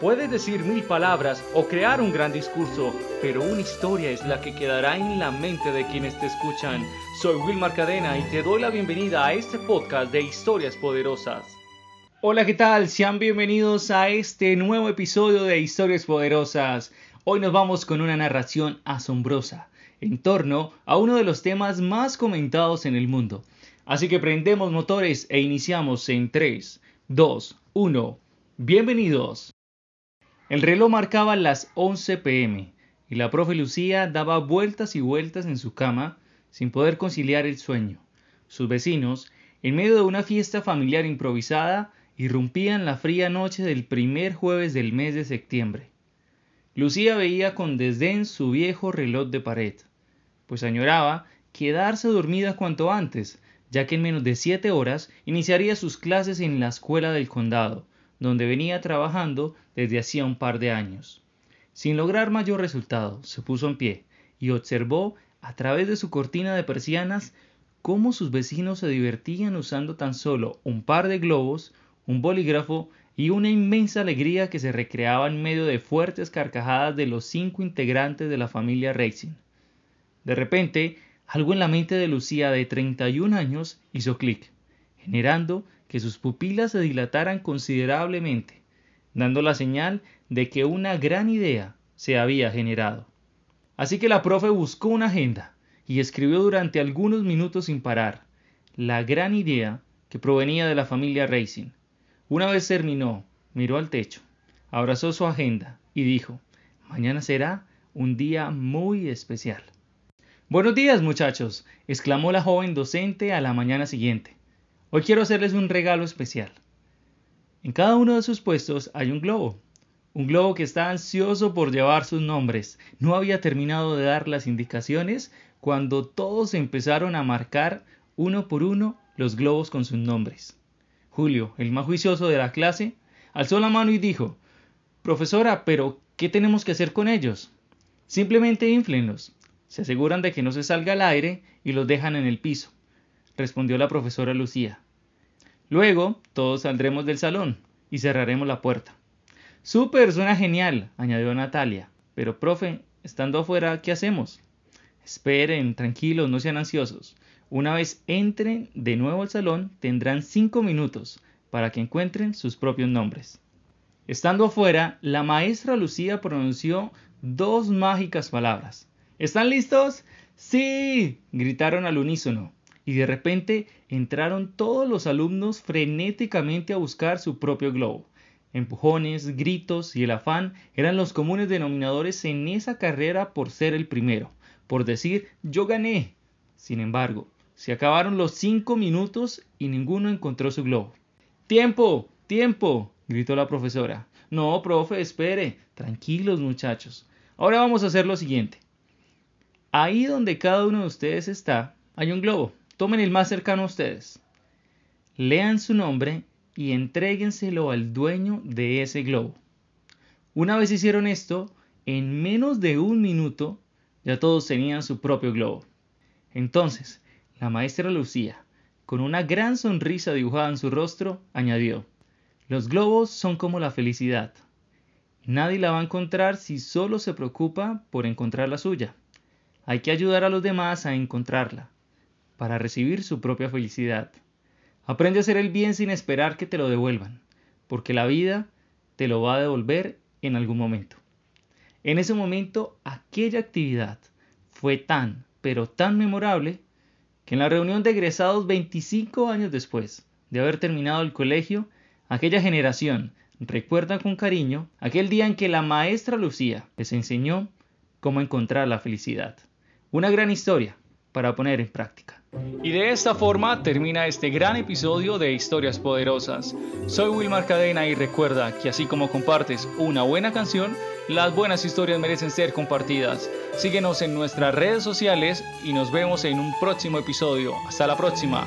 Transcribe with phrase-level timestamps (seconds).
[0.00, 4.54] Puedes decir mil palabras o crear un gran discurso, pero una historia es la que
[4.54, 6.86] quedará en la mente de quienes te escuchan.
[7.20, 11.42] Soy Wilmar Cadena y te doy la bienvenida a este podcast de Historias Poderosas.
[12.20, 12.88] Hola, ¿qué tal?
[12.88, 16.92] Sean bienvenidos a este nuevo episodio de Historias Poderosas.
[17.24, 19.68] Hoy nos vamos con una narración asombrosa
[20.00, 23.42] en torno a uno de los temas más comentados en el mundo.
[23.84, 28.18] Así que prendemos motores e iniciamos en 3, 2, 1.
[28.58, 29.57] Bienvenidos.
[30.48, 32.72] El reloj marcaba las 11 pm
[33.10, 36.16] y la profe Lucía daba vueltas y vueltas en su cama
[36.50, 37.98] sin poder conciliar el sueño.
[38.46, 39.30] Sus vecinos,
[39.62, 44.94] en medio de una fiesta familiar improvisada, irrumpían la fría noche del primer jueves del
[44.94, 45.90] mes de septiembre.
[46.74, 49.74] Lucía veía con desdén su viejo reloj de pared,
[50.46, 53.38] pues añoraba quedarse dormida cuanto antes,
[53.70, 57.86] ya que en menos de siete horas iniciaría sus clases en la escuela del condado,
[58.20, 61.22] donde venía trabajando desde hacía un par de años.
[61.72, 64.04] Sin lograr mayor resultado, se puso en pie
[64.38, 67.32] y observó a través de su cortina de persianas
[67.82, 71.72] cómo sus vecinos se divertían usando tan solo un par de globos,
[72.06, 77.06] un bolígrafo y una inmensa alegría que se recreaba en medio de fuertes carcajadas de
[77.06, 79.32] los cinco integrantes de la familia Racing.
[80.24, 84.50] De repente, algo en la mente de Lucía de 31 años hizo clic,
[84.98, 88.62] generando que sus pupilas se dilataran considerablemente,
[89.14, 93.06] dando la señal de que una gran idea se había generado.
[93.76, 95.54] Así que la profe buscó una agenda
[95.86, 98.24] y escribió durante algunos minutos sin parar
[98.76, 101.70] la gran idea que provenía de la familia Racing.
[102.28, 104.20] Una vez terminó, miró al techo,
[104.70, 106.40] abrazó su agenda y dijo,
[106.88, 109.62] mañana será un día muy especial.
[110.48, 114.37] Buenos días, muchachos, exclamó la joven docente a la mañana siguiente.
[114.90, 116.50] Hoy quiero hacerles un regalo especial.
[117.62, 119.60] En cada uno de sus puestos hay un globo.
[120.14, 122.78] Un globo que está ansioso por llevar sus nombres.
[122.98, 125.30] No había terminado de dar las indicaciones
[125.60, 127.84] cuando todos empezaron a marcar
[128.16, 130.58] uno por uno los globos con sus nombres.
[131.10, 132.94] Julio, el más juicioso de la clase,
[133.34, 134.38] alzó la mano y dijo
[135.02, 137.52] Profesora, pero ¿qué tenemos que hacer con ellos?
[138.06, 139.36] Simplemente inflenlos.
[139.66, 142.70] Se aseguran de que no se salga al aire y los dejan en el piso
[143.38, 144.80] respondió la profesora Lucía.
[145.70, 147.58] Luego todos saldremos del salón
[147.90, 148.94] y cerraremos la puerta.
[149.62, 151.90] Súper, suena genial, añadió Natalia.
[152.14, 154.40] Pero, profe, estando afuera, ¿qué hacemos?
[155.04, 157.16] Esperen, tranquilos, no sean ansiosos.
[157.50, 161.20] Una vez entren de nuevo al salón, tendrán cinco minutos
[161.50, 163.40] para que encuentren sus propios nombres.
[164.06, 168.88] Estando afuera, la maestra Lucía pronunció dos mágicas palabras.
[169.18, 170.04] ¿Están listos?
[170.34, 172.52] Sí, gritaron al unísono
[172.88, 178.08] y de repente entraron todos los alumnos frenéticamente a buscar su propio globo.
[178.54, 183.86] Empujones, gritos y el afán eran los comunes denominadores en esa carrera por ser el
[183.86, 184.30] primero,
[184.66, 186.14] por decir yo gané.
[186.56, 190.94] Sin embargo, se acabaron los cinco minutos y ninguno encontró su globo.
[191.46, 192.08] ¡Tiempo!
[192.26, 192.90] ¡Tiempo!
[193.06, 194.08] gritó la profesora.
[194.30, 195.58] No, profe, espere.
[195.74, 197.06] Tranquilos, muchachos.
[197.36, 198.60] Ahora vamos a hacer lo siguiente.
[199.72, 202.54] Ahí donde cada uno de ustedes está, hay un globo.
[202.78, 204.20] Tomen el más cercano a ustedes.
[205.16, 206.22] Lean su nombre
[206.54, 209.34] y entréguenselo al dueño de ese globo.
[210.32, 211.52] Una vez hicieron esto,
[211.86, 213.58] en menos de un minuto
[214.04, 215.64] ya todos tenían su propio globo.
[216.32, 217.02] Entonces,
[217.40, 218.44] la maestra Lucía,
[218.86, 221.84] con una gran sonrisa dibujada en su rostro, añadió,
[222.46, 224.34] Los globos son como la felicidad.
[225.26, 228.94] Nadie la va a encontrar si solo se preocupa por encontrar la suya.
[229.66, 231.70] Hay que ayudar a los demás a encontrarla
[232.38, 234.10] para recibir su propia felicidad.
[234.86, 237.20] Aprende a hacer el bien sin esperar que te lo devuelvan,
[237.66, 238.46] porque la vida
[238.96, 240.96] te lo va a devolver en algún momento.
[241.84, 243.98] En ese momento, aquella actividad
[244.50, 246.60] fue tan, pero tan memorable,
[247.24, 251.68] que en la reunión de egresados 25 años después de haber terminado el colegio,
[252.08, 257.48] aquella generación recuerda con cariño aquel día en que la maestra Lucía les enseñó
[258.00, 259.36] cómo encontrar la felicidad.
[259.90, 260.76] Una gran historia
[261.12, 262.17] para poner en práctica.
[262.62, 266.54] Y de esta forma termina este gran episodio de Historias Poderosas.
[266.86, 270.76] Soy Wilmar Cadena y recuerda que así como compartes una buena canción,
[271.08, 273.30] las buenas historias merecen ser compartidas.
[273.56, 277.54] Síguenos en nuestras redes sociales y nos vemos en un próximo episodio.
[277.66, 278.46] Hasta la próxima.